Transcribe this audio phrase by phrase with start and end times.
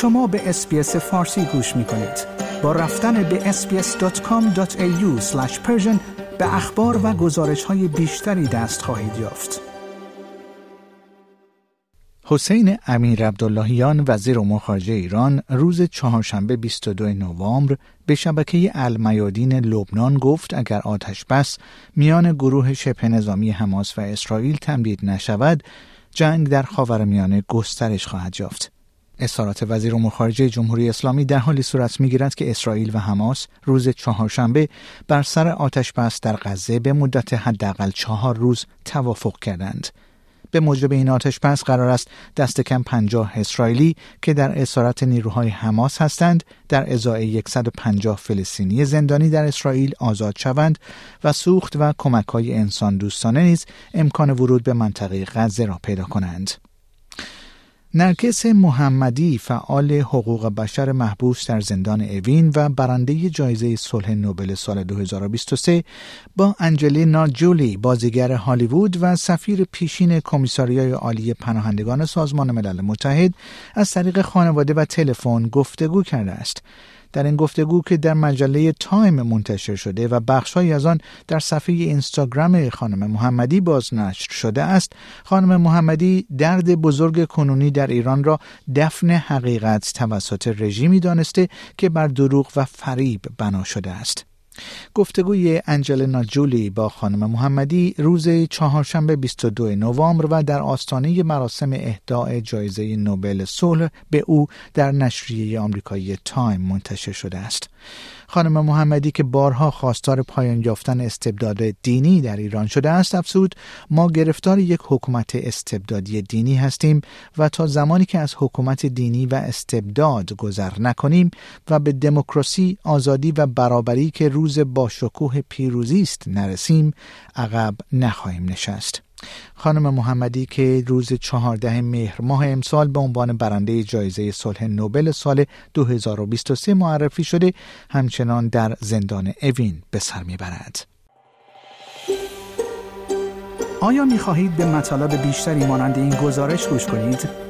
[0.00, 2.26] شما به اسپیس فارسی گوش می کنید.
[2.62, 5.22] با رفتن به sbs.com.au
[6.38, 9.60] به اخبار و گزارش های بیشتری دست خواهید یافت.
[12.24, 17.76] حسین امیر عبداللهیان وزیر امور خارجه ایران روز چهارشنبه 22 نوامبر
[18.06, 21.58] به شبکه المیادین لبنان گفت اگر آتش بس
[21.96, 25.62] میان گروه شبه نظامی حماس و اسرائیل تمدید نشود
[26.10, 28.79] جنگ در خاورمیانه گسترش خواهد یافت.
[29.20, 33.88] اظهارات وزیر امور خارجه جمهوری اسلامی در حالی صورت می‌گیرد که اسرائیل و حماس روز
[33.88, 34.68] چهارشنبه
[35.08, 39.88] بر سر آتش بس در غزه به مدت حداقل چهار روز توافق کردند.
[40.50, 45.48] به موجب این آتش بس قرار است دست کم پنجاه اسرائیلی که در اسارت نیروهای
[45.48, 50.78] حماس هستند در ازای 150 فلسطینی زندانی در اسرائیل آزاد شوند
[51.24, 56.04] و سوخت و کمک های انسان دوستانه نیز امکان ورود به منطقه غزه را پیدا
[56.04, 56.69] کنند.
[57.94, 64.84] نرگس محمدی فعال حقوق بشر محبوس در زندان اوین و برنده جایزه صلح نوبل سال
[64.84, 65.84] 2023
[66.36, 73.34] با انجلینا جولی بازیگر هالیوود و سفیر پیشین کمیساریای عالی پناهندگان سازمان ملل متحد
[73.74, 76.62] از طریق خانواده و تلفن گفتگو کرده است.
[77.12, 81.74] در این گفتگو که در مجله تایم منتشر شده و بخشهایی از آن در صفحه
[81.74, 84.92] اینستاگرام خانم محمدی بازنشر شده است
[85.24, 88.38] خانم محمدی درد بزرگ کنونی در ایران را
[88.76, 94.29] دفن حقیقت توسط رژیمی دانسته که بر دروغ و فریب بنا شده است.
[94.94, 102.40] گفتگوی انجلینا جولی با خانم محمدی روز چهارشنبه 22 نوامبر و در آستانه مراسم اهداع
[102.40, 107.68] جایزه نوبل صلح به او در نشریه آمریکایی تایم منتشر شده است.
[108.32, 113.54] خانم محمدی که بارها خواستار پایان یافتن استبداد دینی در ایران شده است افزود
[113.90, 117.00] ما گرفتار یک حکومت استبدادی دینی هستیم
[117.38, 121.30] و تا زمانی که از حکومت دینی و استبداد گذر نکنیم
[121.70, 126.92] و به دموکراسی آزادی و برابری که روز با شکوه پیروزی است نرسیم
[127.36, 129.02] عقب نخواهیم نشست
[129.54, 135.44] خانم محمدی که روز چهارده مهر ماه امسال به عنوان برنده جایزه صلح نوبل سال
[135.74, 137.52] 2023 معرفی شده
[137.90, 140.86] همچنان در زندان اوین به سر می‌برد.
[143.80, 147.49] آیا می خواهید به مطالب بیشتری مانند این گزارش گوش کنید؟